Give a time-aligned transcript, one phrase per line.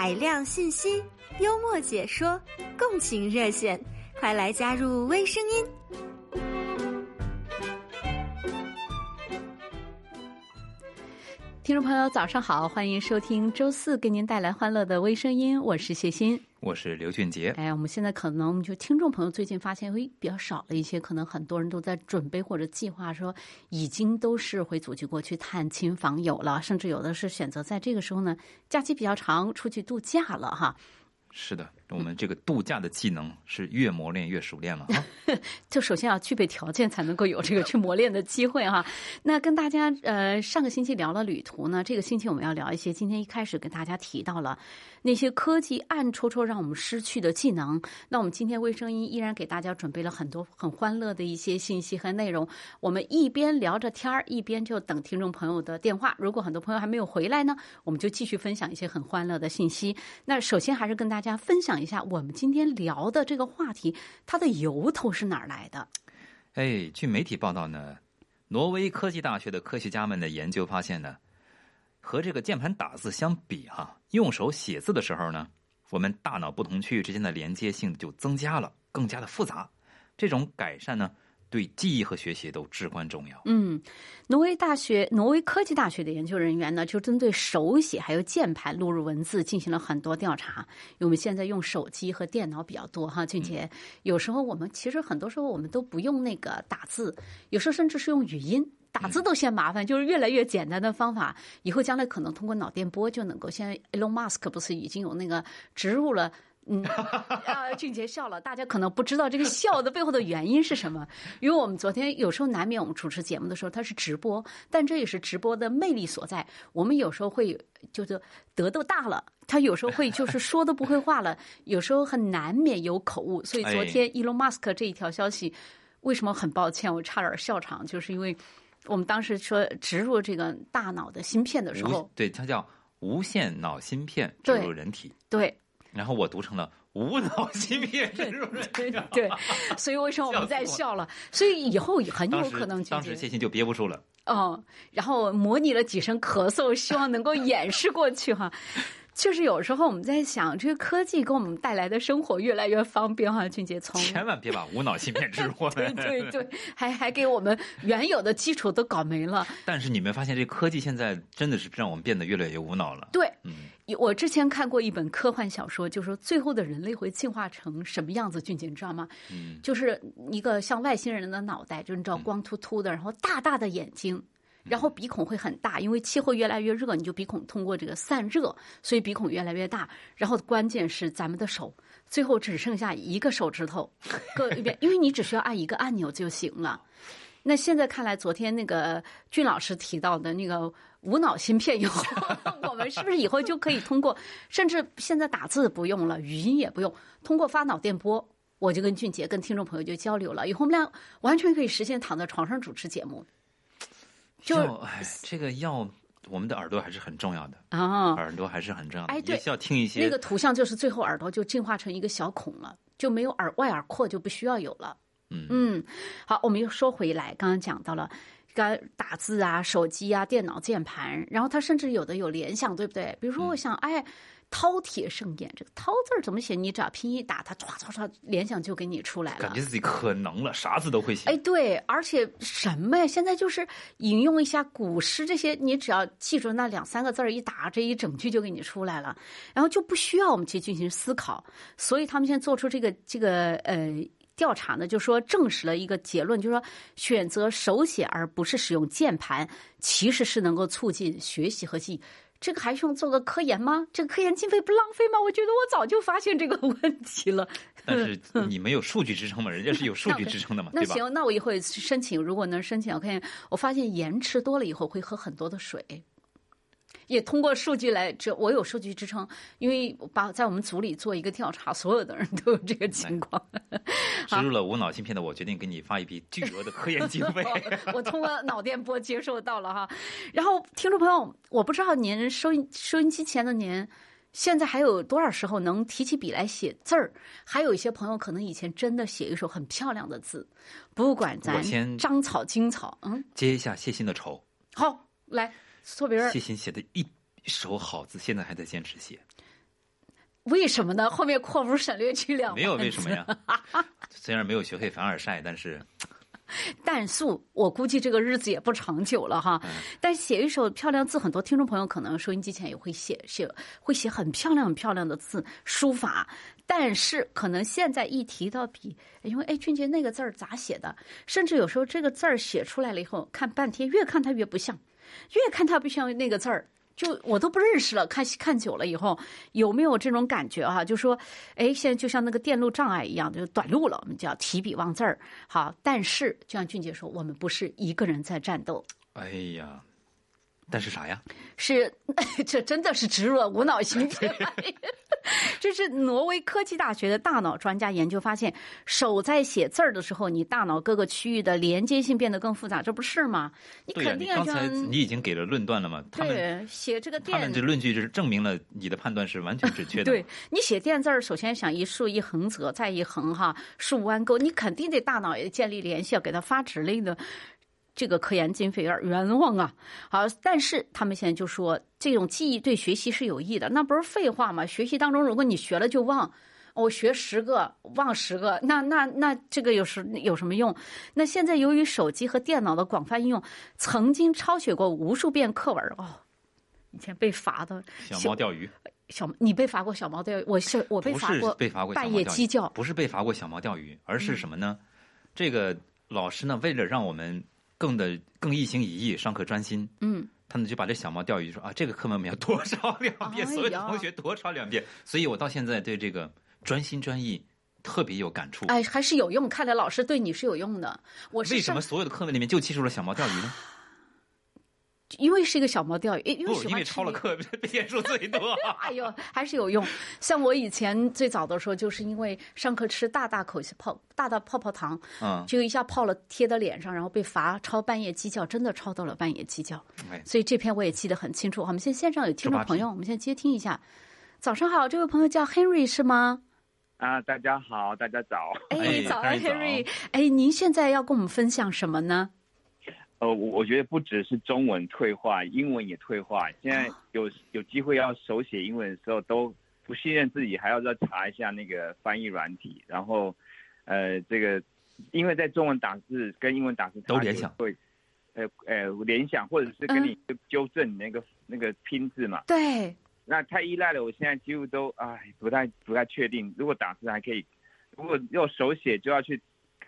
[0.00, 1.04] 海量信息，
[1.40, 2.40] 幽默解说，
[2.78, 3.78] 共情热线，
[4.18, 5.66] 快来加入微声音。
[11.62, 16.42] 听众朋友，早上好，欢迎收听周四给您带来欢乐的微声音，我是谢欣。
[16.60, 17.54] 我是刘俊杰。
[17.56, 23.34] 哎，我们现在可能就听众朋友最近发现，哎比较少了一些，可能很多人都在准备或者计划说，
[23.70, 28.36] 已经都是回祖籍国去探亲访友了，甚至有的是选择在这个时候呢，
[28.68, 30.76] 假期比较长，出去度假了哈。
[31.30, 35.04] 是的，我们这个度假的技能是越磨练越熟练了啊。
[35.68, 38.84] 就首先要具备条件，才能够有这个去磨练的机会哈。
[39.22, 42.92] 那跟大家呃，上个星期聊了旅途呢，这个星期我们要聊一些。
[42.92, 44.58] 今天一开始跟大家提到了
[45.02, 47.80] 那些科技暗戳戳让我们失去的技能。
[48.08, 52.46] 那我们今天微声音依然给大家准备了很多很欢乐的一些信息和内容。
[52.80, 56.14] 我们一边聊着天儿，一边就等听众朋友的电话。
[56.18, 59.96] 如果很多朋友还没有回来呢，我们就继续分享一些很欢乐的信息。
[60.24, 65.88] 那首先还是跟大家分享一下我们今天聊的这个话题，它的由头是哪儿来的？
[66.54, 67.96] 哎，据媒体报道呢，
[68.48, 71.16] 挪威科技大学的科学家们的研究发现呢，
[72.00, 75.48] 和这个键盘打字相比，哈，用手写字的时候呢，
[75.90, 79.70] 我们大脑不同区域之间的连接性就增加了，更加的复杂。
[80.16, 81.10] 这种改善呢。
[81.50, 83.42] 对记忆和学习都至关重要。
[83.44, 83.78] 嗯，
[84.28, 90.64] 挪威大学、挪威科技大学的研究人员呢，就针对手写还有键盘录入文字进行了很多调查。
[90.92, 93.68] 因为我们现在用手机和电脑比较多哈，俊杰。
[94.04, 97.14] 有时候我们其实很多时候我们都不用那个打字，
[97.48, 101.34] 有时候甚至是用语音打字都嫌麻烦，就是越来越简单的方法。
[101.62, 103.50] 以后将来可能通过脑电波就能够。
[103.50, 106.30] 现在 Elon Musk 不是已经有那个植入了。
[106.72, 108.40] 嗯，啊，俊杰笑了。
[108.40, 111.04] 大家可能不知道这个笑的背后的原因是什么，
[111.40, 116.46] 因为我们昨天有时候难免我们主持节目的时候它是直播，但这也是直播的魅力所在。
[116.72, 117.58] 我们有时候会
[117.92, 118.20] 就是
[118.54, 123.44] 得都大了，他有时候会就是说的不会话了，有时候很难免有口误。
[123.44, 125.52] 所以昨天伊隆马斯克这一条消息，
[126.02, 128.36] 为什么很抱歉，我差点笑场，就是因为
[128.86, 132.64] 我们当时说植入这个大脑的芯片的时候，对，它叫
[133.00, 135.59] 无线脑芯片植入人体，对。
[135.92, 139.30] 然后我读成了无脑芯片植入人对对，
[139.76, 141.08] 所以为什么我们在笑了？
[141.30, 144.02] 所以以后很有可能当时谢欣就憋不住了。
[144.26, 144.62] 哦，
[144.92, 148.52] 然后模拟了几声咳嗽，希望能够掩饰过去哈。
[149.20, 155.52] 就是有时候我们在想，这个科技给我们带来的生活越来越方便哈，俊杰从千万别把无脑芯片植入。
[155.76, 159.46] 对对对，还 还给我们原有的基础都搞没了。
[159.66, 163.10] 但是你没发现，这科技现在真的是让我们变得越来越无脑了。
[163.12, 163.52] 对，嗯，
[163.98, 168.40] 我之前看过一本科幻小说，就说最后的人类会进化成什么样子？
[168.40, 169.06] 俊杰你知道吗？
[169.30, 170.00] 嗯，就是
[170.32, 174.22] 一个像外星人的脑袋，就是你知道光秃秃的，然后大大的眼睛。
[174.62, 179.88] 然后鼻孔会很大，因为气候越来越热，你就鼻孔通过这个散热，所以鼻孔越来越大。
[180.14, 181.72] 然后关键是咱们的手，
[182.06, 183.90] 最后只剩下一个手指头
[184.36, 186.82] 各一边，因为你只需要按一个按钮就行了。
[187.42, 192.02] 那现在看来，昨天那个俊老师提到的那个无脑芯片以后，
[192.68, 194.14] 我们是不是以后就可以通过，
[194.50, 196.94] 甚至现在打字不用了，语音也不用，
[197.24, 198.28] 通过发脑电波，
[198.58, 200.48] 我就跟俊杰、跟听众朋友就交流了。
[200.48, 200.92] 以后我们俩
[201.22, 203.24] 完全可以实现躺在床上主持节目。
[204.40, 205.88] 就哎，这个要
[206.28, 209.12] 我们的耳朵还是很重要的啊，耳朵还是很重要的。
[209.12, 214.96] 哎，对，需要听一些那个图像，就是最后耳朵就进化成一个小孔了，就没有耳外耳廓，就不需要有了。
[215.30, 215.84] 嗯嗯，
[216.26, 218.10] 好，我们又说回来，刚刚讲到了，
[218.54, 223.16] 刚打字啊，手机啊，电脑键盘，然后它甚至有的有联想，对不对？
[223.20, 224.04] 比如说，我想，哎。
[224.50, 226.56] 饕餮盛宴，这个“饕”字儿怎么写？
[226.56, 229.38] 你只要拼音打它，唰唰唰，联想就给你出来了。
[229.38, 231.30] 感觉自己可能了，啥字都会写。
[231.30, 233.06] 哎，对，而且什么呀？
[233.06, 233.66] 现在就是
[233.98, 239.16] 引用一下古诗，这些你只要记住那两三个字儿，一打这一整句就给你出来了，
[239.54, 241.44] 然后就不需要我们去进行思考。
[241.76, 243.88] 所以他们现在做出这个这个呃
[244.34, 246.62] 调查呢，就说证实了一个结论，就是说
[246.96, 249.48] 选择手写而不是使用键盘，
[249.78, 252.00] 其实是能够促进学习和记忆。
[252.40, 253.86] 这个还用做个科研吗？
[253.92, 255.20] 这个科研经费不浪费吗？
[255.20, 257.46] 我觉得我早就发现这个问题了。
[257.84, 259.50] 但是你没有数据支撑嘛？
[259.50, 260.70] 人家是有数据支撑的嘛？
[260.72, 263.20] 那行，那我以后申请，如果能申请，我看
[263.50, 265.84] 我发现盐吃多了以后会喝很多的水。
[267.10, 269.26] 也通过数据来，这我有数据支撑，
[269.58, 273.44] 因为把在我们组里做一个调查，所有的人都有这个情况。
[274.28, 277.44] 植入了无脑芯片的我，决定给你发一笔巨额的科研经费。
[277.92, 279.88] 我通过脑电波接受到了哈。
[280.32, 283.84] 然后，听众朋友，我不知道您收音收音机前的您，
[284.32, 287.12] 现在还有多少时候能提起笔来写字儿？
[287.44, 290.48] 还有一些朋友可能以前真的写一手很漂亮的字，
[290.94, 291.60] 不管咱
[291.98, 294.40] 章草精草，嗯，接一下谢欣的仇。
[294.74, 295.52] 好，来。
[295.82, 297.06] 错别字，谢欣写的一
[297.44, 299.18] 手好字，现在还在坚持写。
[300.44, 301.10] 为什么呢？
[301.10, 303.26] 后面括弧省略去两没有为什么呀？
[304.10, 305.80] 虽然没有学会凡尔赛，但是
[306.82, 309.60] 但素，我估计这个日子也不长久了哈。
[310.00, 313.48] 但写一手漂亮字，很多听众朋友可能收音机前也会写写，
[313.80, 316.28] 会写很漂亮很漂亮的字书法。
[316.66, 320.96] 但是可能现在一提到笔，因为哎，俊杰那个字儿咋写的？
[321.26, 324.76] 甚至有时候这个字儿写出来了以后，看半天，越看它越不像，
[325.32, 326.68] 越看它不像那个字儿。
[326.96, 329.18] 就我都不认识了，看看久了以后，
[329.52, 330.84] 有没有这种感觉哈？
[330.84, 331.18] 就说，
[331.54, 335.18] 哎，现在就像那个电路障碍一样，就短路了，我们就要提笔忘字儿。
[335.46, 338.84] 好，但是就像俊杰说，我们不是一个人在战斗。
[339.14, 339.80] 哎呀。
[340.72, 341.20] 但是啥呀？
[341.56, 341.92] 是，
[342.46, 344.08] 这真的是植入了无脑型
[345.60, 348.52] 这是挪威科技大学的大脑专家研究发现，
[348.86, 353.52] 手在写字儿的时候，你大脑各个区域的连接性变得更复杂，这不是吗？
[353.86, 356.02] 你肯定要刚才你已经给了论断了嘛？
[356.12, 360.04] 对，写这个电，他们这论据就是证明了你的判断是完全准确的。
[360.04, 367.16] 对 你写电字儿，首先想一竖一横折，再一横哈竖弯钩，你肯定得大脑也建立联系，要给它发指令的。
[367.94, 369.74] 这个科研经费有点冤枉啊！
[370.08, 374.64] 好，但是他们现在就说这种记忆对学习是有益的，那不是废话吗？
[374.64, 376.30] 学习当中，如果你学了就忘，
[376.74, 380.74] 我学十个忘十个，那那那这个有时有什么用？
[381.12, 383.42] 那现在由于手机和电脑的广泛应用，
[383.76, 386.06] 曾经抄写过无数遍课文哦，
[386.92, 388.70] 以前被罚的小猫钓鱼，
[389.08, 390.44] 小你被罚过小猫钓鱼？
[390.46, 394.78] 我是我被罚过，被罚过半夜鸡叫，不是被罚过小猫钓鱼，而是什么呢？
[395.34, 395.76] 这个
[396.08, 397.42] 老师呢，为了让我们。
[397.80, 406.30] 更的更一心一意上课专心，嗯，他们就把这小猫钓鱼说啊，这个课文我们要多抄两遍，所有的同学多抄两遍，所以我到现在对这个
[406.62, 407.42] 专心专意
[407.82, 408.66] 特别有感触。
[408.66, 411.00] 哎，还是有用，看来老师对你是有用的。
[411.30, 413.50] 我为什么所有的课文里面就记住了小猫钓鱼呢？
[415.18, 417.36] 因为是一个小猫钓鱼，因为喜欢因为抄了课
[417.70, 418.54] 遍数最多。
[418.80, 419.84] 哎呦，还是有用。
[420.20, 429.82] 像我以前最早的时候，就是因为上课吃大大口泡大大泡泡糖，嗯，就一下泡了贴到脸上，然后被罚抄半夜鸡叫，真的抄到了半夜鸡叫。
[430.24, 431.62] 所以这篇我也记得很清楚。
[431.62, 433.80] 我们现在线上有听众朋友，我们现在接听一下。
[434.38, 436.40] 早上好，这位朋友叫 Henry 是吗？
[436.98, 438.36] 啊，大家好，大家早。
[438.70, 439.86] 哎，早安 Henry。
[440.12, 442.30] 哎，您现在要跟我们分享什么呢？
[443.20, 446.50] 呃，我我觉得不只是中文退化，英文也退化。
[446.62, 452.82] 现在有有机会要手写英文的时候，都不信任自己，还要再查一下那个翻译软体。
[452.86, 453.36] 然后，
[453.84, 454.62] 呃，这个
[455.10, 457.76] 因为在中文打字跟英文打字都联想，会，
[458.32, 460.18] 呃呃联想，或者是跟你
[460.48, 462.42] 纠正你那个那个拼字嘛。
[462.46, 462.96] 对。
[463.26, 466.54] 那太依赖了，我现在几乎都唉不太不太确定。
[466.56, 467.44] 如果打字还可以，
[467.98, 469.38] 如果用手写就要去。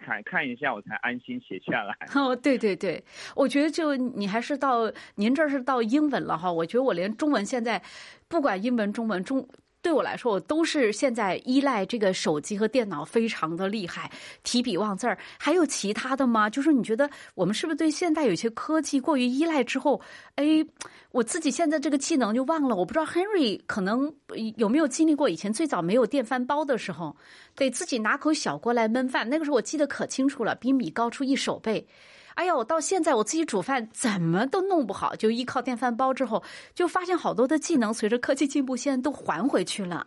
[0.04, 1.96] 看看一下，我才安心写下来。
[2.14, 3.02] 哦，对对对，
[3.34, 6.52] 我觉得就你还是到您这儿是到英文了哈。
[6.52, 7.80] 我觉得我连中文现在，
[8.28, 9.48] 不管英文、中文中。
[9.82, 14.08] 对我来说，我都是现在依赖这个手机和电脑非常的厉害，
[14.44, 15.18] 提笔忘字儿。
[15.36, 16.48] 还有其他的吗？
[16.48, 20.00] 就是你觉得我们是不是对现代有些科技过于依赖之后，
[20.36, 20.64] 哎，
[21.10, 22.76] 我自己现在这个技能就忘了。
[22.76, 24.14] 我不知道 Henry 可能
[24.56, 27.16] 有没有经历过以前最早没有电饭煲的时候，
[27.56, 29.28] 得自己拿口小锅来焖饭。
[29.28, 31.84] 那个时候我记得可清楚了，比米高出一手背。
[32.34, 36.42] 哎呀，我到现在我自己煮饭怎么都弄不好，就依靠电饭煲之后，
[36.74, 40.06] 就发现好多的技能随着科技进步，现在都还回去了。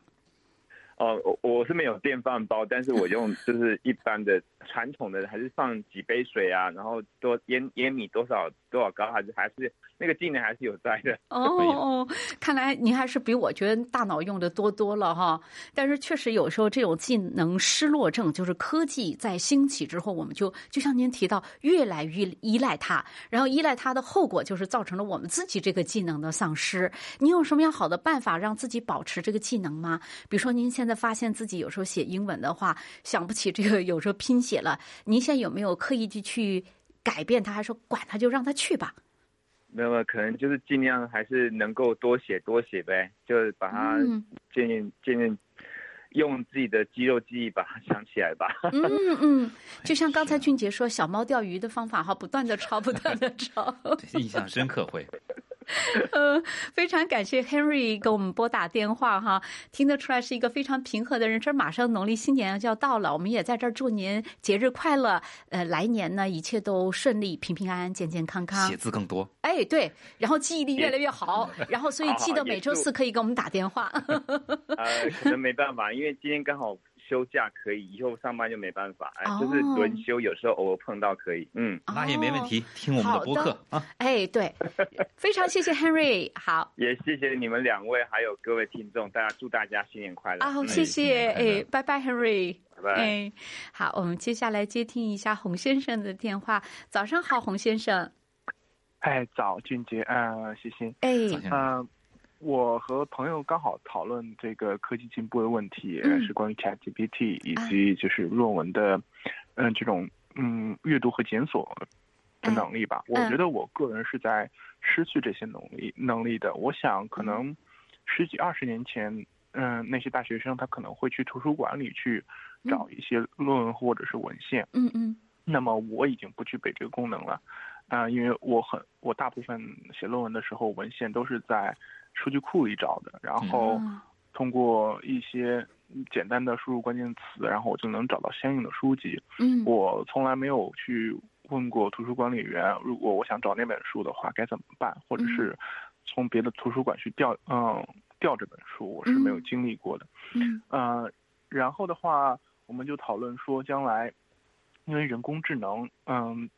[0.98, 9.72] 哦，我我是没有电饭煲，但是我用就是一般的传统的，还是放几杯水啊，然后多腌腌米多少多少高，还是还是。
[9.98, 12.06] 那个技能还是有在的 哦，
[12.38, 15.40] 看来您还是比我觉得大脑用的多多了哈。
[15.74, 26.92] 但是确实有时候这种技能失落症，就是科技在兴起之后，我们就就像您提到，越来越依赖它，然后依赖它的后果就是造成了我们自己这个技能的丧失。
[27.18, 29.98] 您有什么样好的办法让自己保持这个技能吗？
[30.28, 36.64] 比如说您现在发现自己有时候写英文的话想不起这个，有时候拼写了，您现在有没有刻意的去
[37.04, 38.94] 改变他，还是说管他就让他去吧？
[39.78, 43.98] 那么可能就是尽量还是能够多写多写呗，就是把它
[44.54, 45.38] 渐渐渐渐
[46.12, 48.48] 用自己的肌肉记忆把它想起来吧。
[48.72, 49.52] 嗯嗯，
[49.84, 53.76] 就像刚才俊杰说小猫钓鱼的方法哈，不断的抄，不断的抄，
[54.14, 55.06] 印象深刻会。
[56.12, 56.42] 呃，
[56.74, 59.42] 非常感谢 Henry 给我们拨打电话哈，
[59.72, 61.40] 听得出来是一个非常平和的人。
[61.40, 65.22] 这马上农历新年就要到了，我们也在这儿祝您节日快乐。
[65.50, 68.68] 呃，来年呢一切都顺利，平平安安，健健康康。
[68.68, 73.92] 写字更多，哎，对，然后记忆力越来越好，然后所以 记得每周四可以给我们打电话。
[74.78, 76.76] 呃，可能没办法，因为今天刚好。
[77.08, 83.84] 休假可以，以后上班就没办法，哎，哦就是轮休，有时候偶尔碰到可以，嗯，那也没问题，听我们的播客啊。
[83.98, 84.54] 哎，对，
[85.16, 86.74] 非常谢谢 Henry， 好。
[86.76, 92.58] 也谢谢你们两位，还有各位听众，大家祝大家新年快乐，啊，嗯谢谢，哎，拜拜，Henry。
[92.76, 92.94] 拜拜。
[92.96, 93.32] 哎，
[93.72, 96.62] 好，我们接下来接听一下洪先生的电话。
[96.90, 98.12] 早上好，洪先生。
[99.00, 100.94] 哎，早，俊杰，啊，谢谢。
[101.00, 101.88] 哎，早先生呃，
[102.46, 109.02] 我和朋友刚好讨论这个科技进步的问题，嗯是关于 ChatGPT 以及就是论文的，
[109.56, 111.76] 嗯、这种嗯阅读和检索
[112.42, 113.04] 的能力吧。
[113.08, 114.48] 我嗯觉得我个人是在
[114.80, 116.54] 失去这些能力能力的。
[116.54, 117.58] 我想可能
[118.06, 122.24] 十几二十年前，嗯、那些大学生他可能会去图书馆里去
[122.70, 124.68] 找一些论文或者是文献。
[124.74, 127.42] 嗯嗯那么我已经不具备这个功能了，
[127.88, 129.60] 啊、因为我很我大部分
[130.00, 131.76] 写论文的时候文献都是在
[132.16, 134.04] 数据库里找的，然后啊
[134.34, 135.66] 通过一些
[136.12, 139.22] 简单的输入关键词，然后我就能找到相应的书籍。
[139.40, 141.16] 嗯，我从来没有去
[141.50, 145.58] 问过图书管理员，如果我想找那本书的话该怎么办，或者是
[146.06, 147.86] 从别的图书馆去调嗯
[148.20, 150.08] 调这本书，我是没有经历过的。
[150.34, 150.62] 嗯。
[150.70, 151.12] 呃，
[151.48, 154.12] 然后的话，我们就讨论说，将来
[154.86, 156.50] 因为人工智能，嗯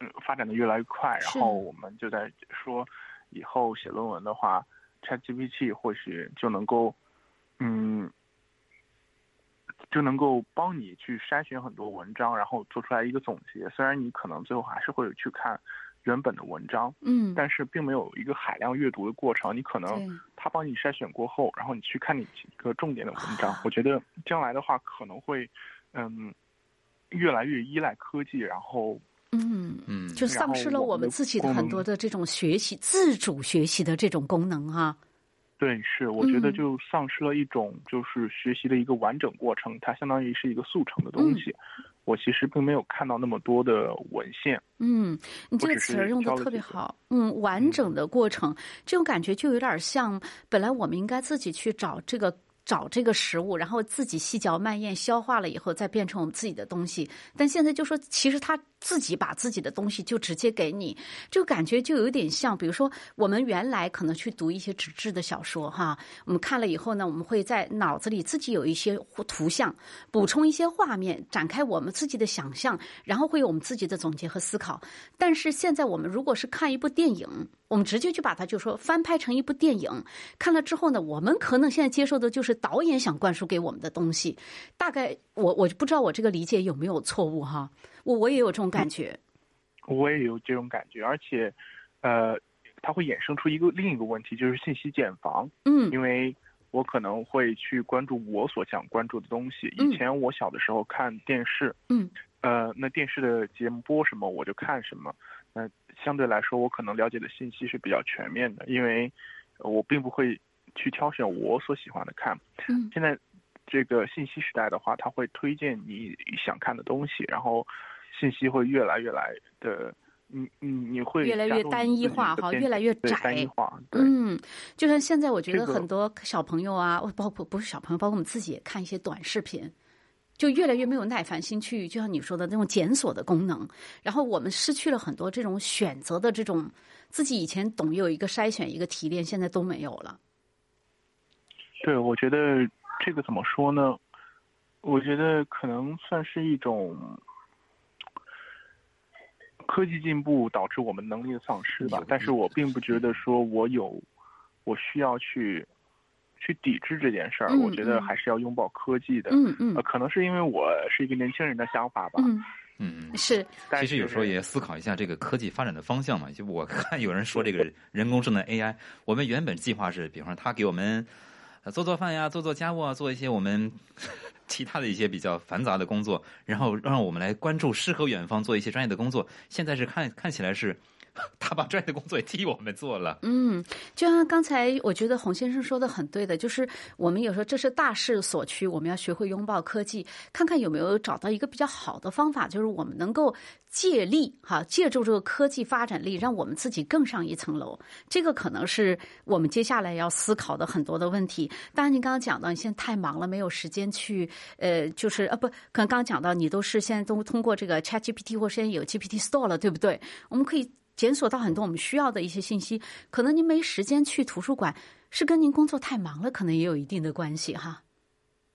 [0.00, 2.84] 嗯，发展的越来越快，然后我们就在说，
[3.28, 4.64] 以后写论文的话
[5.02, 6.94] ，ChatGPT 或许就能够，
[7.58, 8.10] 嗯，
[9.90, 13.68] 就能够帮你去筛选很多文章，然后做出来一个总结。
[13.70, 15.58] 虽然你可能最后还是会去看
[16.04, 19.56] 原本的文章，嗯，但是并没有一个海量阅读的过程。
[19.56, 23.60] 你可能他帮你筛选过后，然后你去看你几个重点的文章啊。
[23.64, 25.48] 我觉得将来的话可能会，
[25.92, 26.34] 嗯，
[27.10, 28.98] 越来越依赖科技，然后
[29.86, 30.06] 嗯。
[30.06, 34.96] 嗯，就丧失了我们自己的很多的这种学习、自主学习的这种功能哈、
[35.58, 41.54] 对，是我觉得嗯就丧失了一种就是学习的一个完整过程，它相当于是一个速成的东西。
[42.04, 44.60] 我其实并没有看到那么多的文献。
[44.78, 45.18] 嗯，
[45.50, 46.96] 你这个词儿用的特别好。
[47.10, 48.54] 嗯，完整的过程，
[48.86, 52.36] 这种感觉就有点像，本来我们应该自己去找这个。
[52.66, 57.08] 找这个食物，然后自己细嚼慢咽，消化了以后再变成我们自己的东西。
[57.36, 60.96] 但现在就说，其实他自己把自己的东西就直接给你，
[61.30, 69.74] 就感觉就有点像，比如说我们原来可能去读一些纸质的小说哈，我们看了以后呢，我们会在脑子里自己有一些图像，
[70.10, 74.80] 补充一些画面，展开我们自己的想象，然后会有我们自己的总结和思考。
[75.18, 77.28] 但是现在我们如果是看一部电影，
[77.68, 80.04] 我们直接就把它就说翻拍成一部电影，
[80.38, 84.36] 看了之后呢，我们可能现在接受的就是导演想灌输给我们的东西。
[84.76, 87.70] 大概我我就不知道我这个理解有没有错误哈，
[88.04, 89.18] 我我也有这种感觉。
[89.86, 91.52] 我也有这种感觉，而且，
[92.00, 92.38] 呃，
[92.80, 95.50] 它会衍生出一个另一个问题，就是信息茧房。
[95.64, 96.34] 嗯因为
[96.70, 99.74] 我可能会去关注我所想关注的东西。
[99.78, 102.08] 嗯以前我小的时候看电视，嗯，
[102.42, 105.12] 呃，那电视的节目播什么我就看什么。
[105.52, 105.68] 那
[106.04, 109.10] 相对来说，我可能了解的信息是比较全面的，因为
[109.58, 110.38] 呃我并不会
[110.76, 112.38] 去挑选我所喜欢的看。
[112.68, 113.18] 嗯现在
[113.70, 116.12] 这个信息时代的话，它会推荐你
[116.44, 117.64] 想看的东西，然后
[118.18, 119.94] 信息会越来越来的，
[120.26, 124.38] 你你你会越来越单一化哈越来越窄单一化，嗯，
[124.76, 129.72] 就像现在，我觉得很多小朋友啊，包括不是小朋友，包括我们自己也看一些短视频，
[130.36, 133.66] 就越来越没有耐烦心去，就像你说的那种检索的功能，
[134.02, 136.68] 然后我们失去了很多这种选择的这种
[137.08, 140.18] 自己以前懂有一个筛选一个提炼，现在都没有了。
[141.82, 142.68] 对，我觉得
[143.04, 143.96] 这个怎么说呢？
[144.82, 146.96] 我觉得可能算是一种
[149.66, 152.02] 科技进步导致我们能力的丧失吧。
[152.08, 154.02] 但是我并不觉得说我有，
[154.64, 155.66] 我需要去
[156.38, 157.50] 去抵制这件事儿。
[157.50, 159.30] 嗯我觉得嗯还是要拥抱科技的。
[159.32, 162.22] 嗯嗯呃，可能是因为我是一个年轻人的想法吧。
[162.24, 162.42] 嗯，
[162.78, 166.30] 嗯，是，但其实有时候是也思考一下这个科技发展的方向嘛。
[166.30, 171.06] 就我看有人说这个人工智能 AI，我们原本计划是，比方说他给我们
[171.62, 173.70] 呃做做饭呀、做做家务啊，做一些我们
[174.48, 179.26] 其他的一些比较繁杂的工作，然后让我们来关注诗和远方，做一些专业的工作。
[179.48, 180.78] 现在是看看起来是
[181.38, 183.18] 他把专业的工作也替我们做了。
[183.22, 183.64] 嗯，
[183.94, 193.34] 就像刚才我觉得洪先生说的很对的，就是我们有时候这是大势所趋，我们要学会拥抱科技，看看有没有找到一个比较好的方法，就是我们能够
[193.68, 197.78] 借力哈，借助这个科技发展力，让我们自己更上一层楼。
[198.08, 201.50] 这个可能是我们接下来要思考的很多的问题。
[201.74, 210.00] 当然，您刚刚讲到你现在太忙了，没有时间去呃，就是呃不，可能刚刚讲到你都是现在都通过这个 Chat GPT 或现在有 GPT Store 了，对不对？
[210.28, 210.70] 我们可以。
[211.00, 212.78] 检索到很多我们需要的一些信息，
[213.08, 214.76] 可能您没时间去图书馆，
[215.10, 217.82] 是跟您工作太忙了，可能也有一定的关系哈。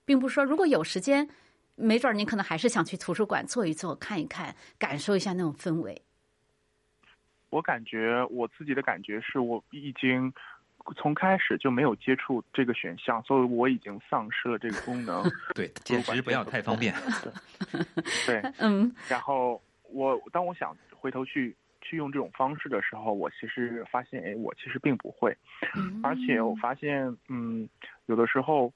[0.04, 1.28] 并不是说如果有时间，
[1.74, 6.00] 没准儿您可能还是想去图书馆坐一坐、看一看，感受一下那种氛围。
[7.50, 10.32] 我感觉我自己的感觉是我已经
[10.96, 15.28] 从开始就没有接触这个选项，所以我已经丧失了这个功能。
[15.52, 16.94] 对，简直不要太方便。
[18.24, 19.60] 对，嗯，然后
[19.90, 25.36] 我当我想回头去去用这种方式的时候，我其实发现，哎，我其实并不会，
[26.02, 27.68] 而且我发现，嗯，
[28.06, 28.72] 有的时候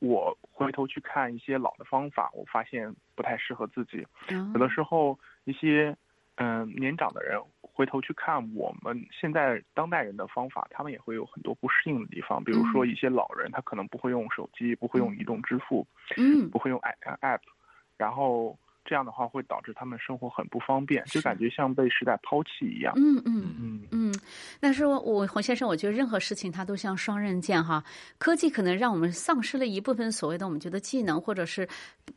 [0.00, 4.04] 我回头去看一些老的方法，我发现不太适合自己。
[4.52, 5.96] 有的时候一些
[6.36, 12.42] 嗯年长的人回头去看我们现在当代人的方法，他们也会有很多不适应的地方。
[12.42, 17.40] 比如说一些老人，他可能不会用手机，不会用移动支付，嗯，不会用 app，
[17.96, 18.58] 然后
[18.88, 22.94] 这样的话会导致他们生活很不方便，就感觉像被时代抛弃一样。
[22.96, 24.14] 嗯嗯嗯嗯，
[24.58, 27.84] 但是我我洪先生，我觉得任何事情它都像双刃剑哈。
[28.16, 31.68] 科技可能让我们丧失了一部分所谓的我们觉得技能，或者是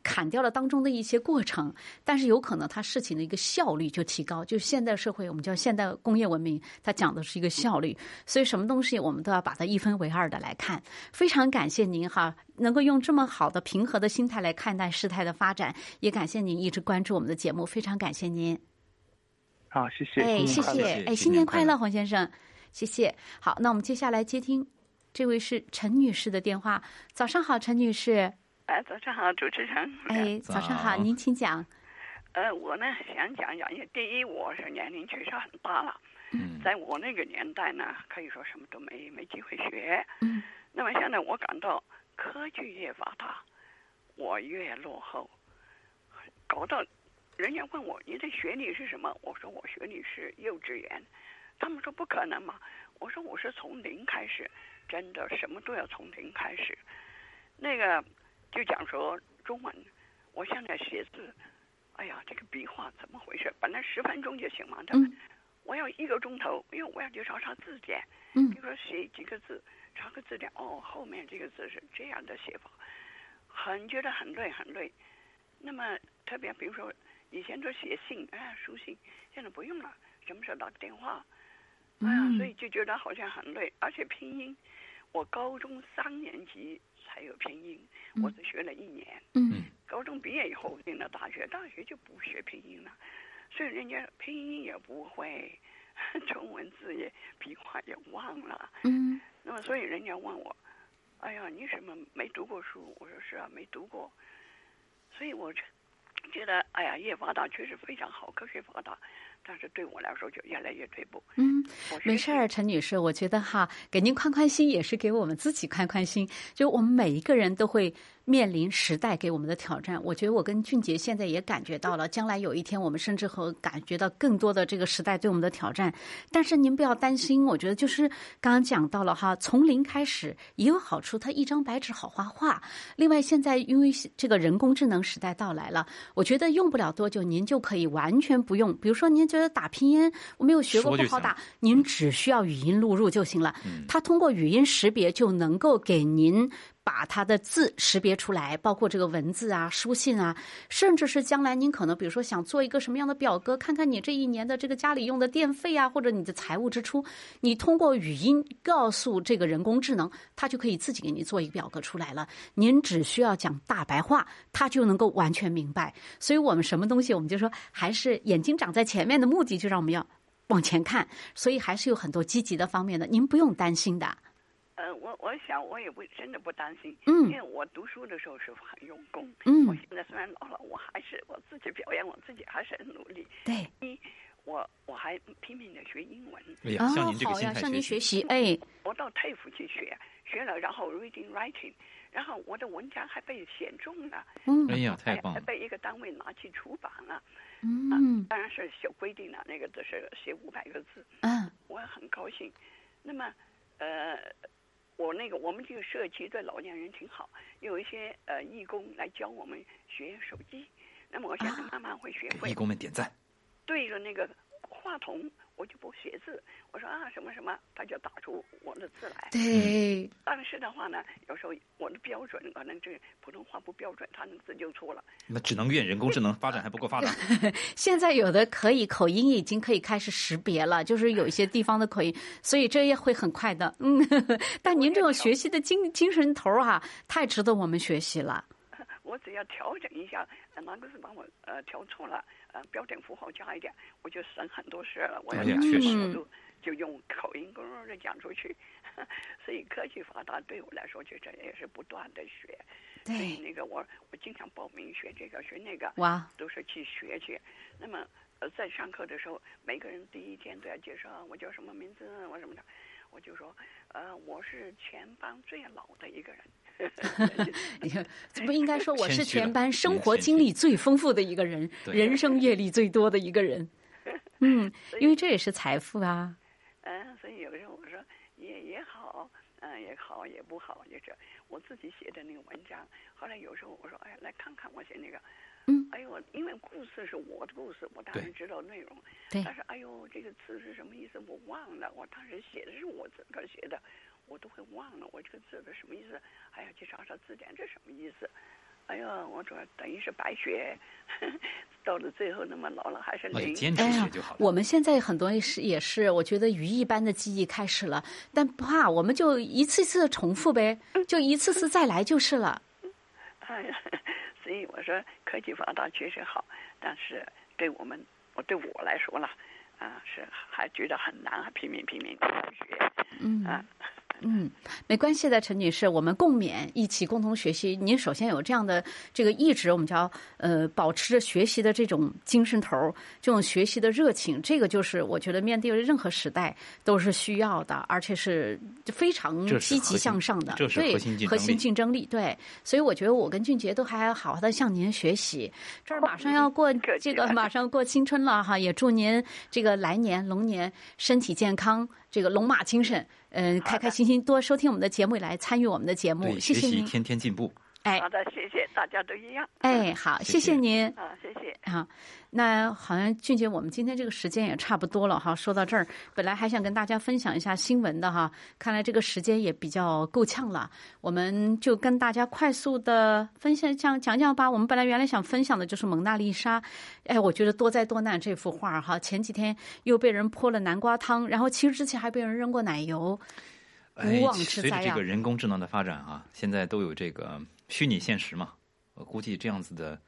[0.02, 1.74] 砍掉了当中的一些过程，
[2.04, 4.42] 但是有可能它事情的一个效率就提高。
[4.42, 10.82] 就现代社会，我们叫现代工业文明，它讲的是一个效率，所以什么东西我们都要把它一分为二的来看。
[11.12, 18.58] 非常感谢您哈，能够用这么好的平和的心态来看待事态的发展，也感谢您一直关注我们的节目，非常感谢您。
[19.68, 20.20] 好，谢谢。
[20.20, 22.30] 哎，谢谢，新年快乐哎，新新年快乐，年快乐洪先生，
[22.72, 23.14] 谢谢。
[23.40, 24.66] 好，那我们接下来接听
[25.12, 26.82] 这位是陈女士的电话。
[27.12, 28.32] 早上好，陈女士。
[28.66, 29.92] 哎，早上好，主持人。
[30.08, 31.64] 哎，早上好，您请讲。
[32.32, 35.94] 呃，我呢想讲讲，因为第一我是年龄确实很大了，
[36.32, 40.02] 嗯在我那个年代呢，可以说什么都没没机会学。
[40.20, 40.42] 嗯
[40.72, 41.82] 那么现在我感到
[42.16, 43.42] 科技越发达，
[44.16, 45.28] 我越落后，
[46.46, 46.84] 搞到
[47.36, 49.16] 人家问我你的学历是什么？
[49.22, 51.02] 我说我学历是幼稚园，
[51.58, 52.60] 他们说不可能嘛。
[53.00, 54.48] 我说我是从零开始，
[54.88, 56.76] 真的什么都要从零开始。
[57.56, 58.04] 那个
[58.52, 59.74] 就讲说中文，
[60.32, 61.34] 我现在写字，
[61.94, 63.52] 哎呀，这个笔画怎么回事？
[63.60, 65.12] 本来十分钟就写完的，嗯
[65.64, 68.02] 我要一个钟头，因为我要去查查字典。
[68.34, 69.62] 嗯比如说写几个字，
[69.94, 72.70] 查个字典，哦，后面这个字是这样的写法，
[73.46, 74.90] 很觉得很累很累。
[75.58, 76.92] 那么特别比如说
[77.30, 78.96] 以前都写信，哎，书信，
[79.32, 79.94] 现在不用了，
[80.26, 81.24] 什么时候打个电话？
[82.00, 84.56] 哎呀，嗯所以就觉得好像很累，而且拼音，
[85.12, 87.80] 我高中三年级才有拼音，
[88.22, 89.06] 我只学了一年。
[89.34, 92.90] 嗯高中毕业以后进了大学，大学就不学拼音了，
[93.50, 95.58] 所以人家拼音也不会，
[96.26, 98.70] 中文字也笔画也忘了。
[98.84, 100.54] 嗯那么所以人家问我，
[101.20, 102.94] 哎呀，你什么没读过书？
[103.00, 104.10] 我说是啊，没读过。
[105.18, 105.60] 所以我这
[106.32, 108.96] 觉得，哎呀，越发达确实非常好，科学发达，
[109.44, 111.22] 但是对我来说就越来越退步。
[111.36, 111.64] 嗯，
[112.04, 116.28] 没事儿，陈女士，我觉得哈，给您宽宽心也是给我们自己宽宽心。
[116.54, 117.92] 就我们每一个人都会
[118.24, 120.02] 面临时代给我们的挑战。
[120.02, 125.92] 我觉得我跟俊杰现在也感觉到了，将来有一天我们甚至会感觉到更多的这个时代对我们的挑战。
[126.30, 128.08] 但是您不要担心，我觉得就是
[128.40, 132.62] 刚刚讲到了哈，从零开始也有好处，它一张白纸好画画。
[132.96, 138.74] 另外，现在因为这个人工智能时代到来了，我觉得用不了多久，您就可以完全不用。
[138.76, 143.54] 比如说，您觉得打拼音我没有学过不好打，您只需要语音录入就行了。
[143.64, 146.50] 嗯它通过语音识别就能够给您
[146.84, 150.36] 把它的字识别出来，包括这个文字啊、书信啊，
[150.68, 157.04] 甚至是将来您可能比如说想做一个什么样的表格，看看你这一年的这个家里用的电费啊，或者你的财务支出，
[157.40, 162.26] 你通过语音告诉这个人工智能，它就可以自己给你做一个表格出来了。
[162.54, 165.94] 您只需要讲大白话，它就能够完全明白。
[166.18, 170.04] 所以我们什么东西，我们就说还是眼睛长在前面的目的，就让我们要
[170.48, 171.06] 往前看。
[171.34, 174.16] 所以还是有很多积极的方面的，您不用担心的。
[174.74, 179.30] 呃，我我想我也不真的不担心，嗯因为我读书的时候是很用功。
[179.44, 183.26] 嗯我现在虽然老了，我还是我自己表扬我自己，还是很努力。
[183.44, 183.98] 对，一
[184.44, 191.72] 我我还拼命的学英文，哎呀，向您这个，心态向您学习，哎，我到泰府去学，学了，然后 reading writing，
[192.10, 195.40] 然后我的文章还被选中了，嗯哎呀，太棒了！
[195.42, 197.22] 被一个单位拿去出版了。
[197.64, 202.50] 嗯当然是有规定了，那个只是写五百个字，嗯我很高兴。
[203.04, 203.32] 那么，
[203.78, 204.18] 呃，
[205.02, 210.64] 我那个我们这个社区对老年人挺好，有一些呃义工来教我们学手机。
[211.10, 213.10] 那么我现在慢慢会学会给义，工们点赞。
[213.66, 214.28] 对着那个
[214.62, 219.28] 话筒，我就不写字，我说啊什么什么，他就打出我的字来。
[219.30, 225.02] 对，但是的话呢，有时候我的标准可能这普通话不标准，他那字就错了。
[225.26, 227.10] 那只能怨人工智能发展还不够发达。
[227.76, 233.74] 现在有的可以口音已经可以开始识别了，就是有一些地方的口音，所以这也会很快的。
[233.78, 234.00] 嗯，
[234.62, 238.44] 但您这种学习的精精神头儿、哈，太值得我们学习了。
[239.02, 245.20] 我只要调整一下，呃哪个字把我呃调错了，呃标点符号加一点，我就省很多事了。
[245.24, 245.60] 我要讲
[246.12, 246.26] 就
[246.62, 248.54] 就用口音咕噜的讲出去。
[249.44, 252.58] 所以科技发达对我来说，就这也是不断的学。
[253.04, 257.40] 所以对，那个我我经常报名学这个学那个，哇，都是去学去。
[257.80, 258.06] 那么
[258.38, 262.62] 呃在上课的时候，每个人第一天都要介绍我叫什么名字，我什么的。
[263.10, 263.54] 我就说，
[263.88, 266.40] 呃，我是全班最老的一个人。
[268.32, 273.68] 这不应该说我是全班生嗯活经历最丰富的一个人，人生阅历最多的一个人。
[274.40, 276.36] 嗯，因为这也是财富啊。
[276.80, 277.98] 嗯，所以有时候我说
[278.36, 279.30] 也也好，
[279.60, 281.14] 嗯，也好也不好，就是
[281.46, 282.86] 我自己写的那个文章。
[283.14, 285.20] 后来有时候我说，哎，来看看我写那个。
[285.68, 285.88] 嗯。
[285.92, 288.96] 哎呦，因为故事是我的故事，我当然知道内容。
[289.30, 291.20] 对但是哎呦，这个词是什么意思？
[291.28, 291.92] 我忘了。
[291.94, 293.80] 我当时写的是我自个儿写的，
[294.32, 296.18] 我都会忘了我这个字的什么意思，
[296.50, 298.28] 还要去查查字典，这什么意思？
[298.86, 300.76] 哎呦，我主要等于是白学，
[301.84, 303.54] 到了最后那么老了还是零。
[303.54, 304.38] 坚持哎呀学就好了。
[304.40, 312.62] 我们现在很多是也是，我觉得语一般的记忆开始了，但不怕，我们就一次次的重复呗，就一次次再来就是了。
[313.46, 313.80] 哎呀，
[314.42, 316.44] 所以我说科技发达确实好，
[316.80, 317.24] 但是
[317.56, 319.30] 对我们，我对我来说了，
[319.78, 322.26] 啊，是还觉得很难，还拼命拼命地
[322.66, 322.76] 学，
[323.20, 323.64] 嗯啊，
[324.24, 324.50] 嗯，
[324.86, 327.76] 没关系的，陈女士，我们共勉，一起共同学习。
[327.76, 336.54] 您首先有这样的这个意志，我们叫呃，保持着学习的这种精神头儿，这种学习的热情，这个就是我觉得面对任何时代
[336.84, 342.06] 都是需要的，而且是非常积极向上的，这是对核心竞核心争力竞争力。
[342.06, 345.52] 对，所以我觉得我跟俊杰都还要好好的向您学习。
[345.84, 356.86] 这儿马上要过 这个马上过新春了哈，也祝您这个来年龙年身体健康，这个龙马精神，嗯、开开心心多收听我们的节目，来参与我们的节目，对，学习谢谢您。
[356.86, 357.52] 天天进步。
[357.82, 360.86] 哎好的，谢谢，大家都一样，哎，好， 谢谢您。
[360.96, 361.52] 啊，谢谢。
[361.70, 361.86] 好，
[362.30, 365.34] 那好像俊杰，我们今天这个时间也差不多了哈。
[365.34, 374.48] 说到这儿，本来还想跟大家分享一下新闻的哈，看来这个时间也比较够呛了，我们就跟大家快速的分享讲讲讲吧。
[374.48, 376.62] 我们本来原来想分享的就是蒙娜丽莎，
[377.06, 383.18] 哎，我觉得多灾多难这幅画哈，前几天又被人泼了南瓜汤，然后其实之前还被人扔过奶油，
[383.94, 387.40] 哎随着这个人工智能的发展啊，现在都有这个
[387.72, 388.52] 虚拟现实嘛。
[388.92, 389.98] 我估计这样子的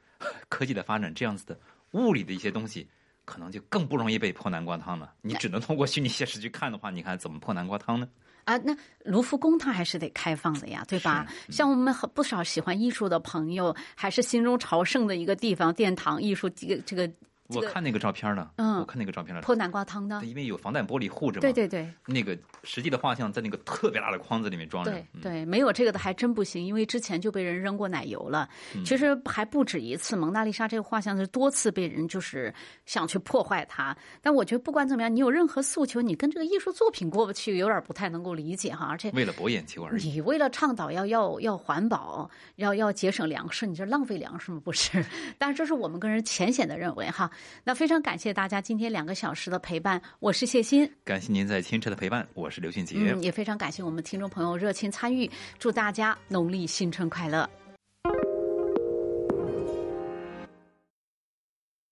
[0.50, 1.59] 科技的发展，这样子的
[1.92, 2.87] 物理的一些东西，
[3.24, 5.14] 可能就更不容易被破南瓜汤了。
[5.22, 8.07] 你只能通过虚拟现实去看的话，你看怎么破南瓜汤呢？
[8.44, 11.27] 啊，那卢浮宫它还是得开放的呀，对吧？
[11.46, 17.11] 是像我们很不少喜欢艺术的朋友，还是心中朝圣的一个地方，殿堂艺术这个这个
[17.48, 21.40] 这个我看那个照片了，嗯我看那个照片了，泼南瓜汤的，因为有防弹玻璃护着嘛。
[21.42, 24.90] 对对对那个实际的画像在那个特别大的框子里面装着。
[24.90, 28.48] 对嗯对，没有这个的还真不行，因为之前就被人扔过奶油了。
[28.74, 32.52] 嗯其实还不止一次，蒙娜丽莎这个画像是多次被人就是
[32.87, 33.96] 想去破坏它。
[34.22, 38.87] 但我觉得不管怎么样，你有任何诉求，你跟这个艺术作品过不去，有点不太能够理解哈。
[38.87, 40.09] 而且为了博眼球而已。
[40.09, 44.61] 你为了倡导要要要环保，要要节省粮食，你这浪费粮食吗？
[44.64, 45.04] 不是，
[45.37, 47.30] 但是这是我们个人浅显的认为哈。
[47.64, 52.97] 那非常感谢大家今天两个小时的陪伴，我是谢欣，感谢您在清晨的陪伴，我是刘俊杰。
[52.99, 57.49] 嗯，也非常感谢我们听众朋友热情参与，祝大家农历新春快乐。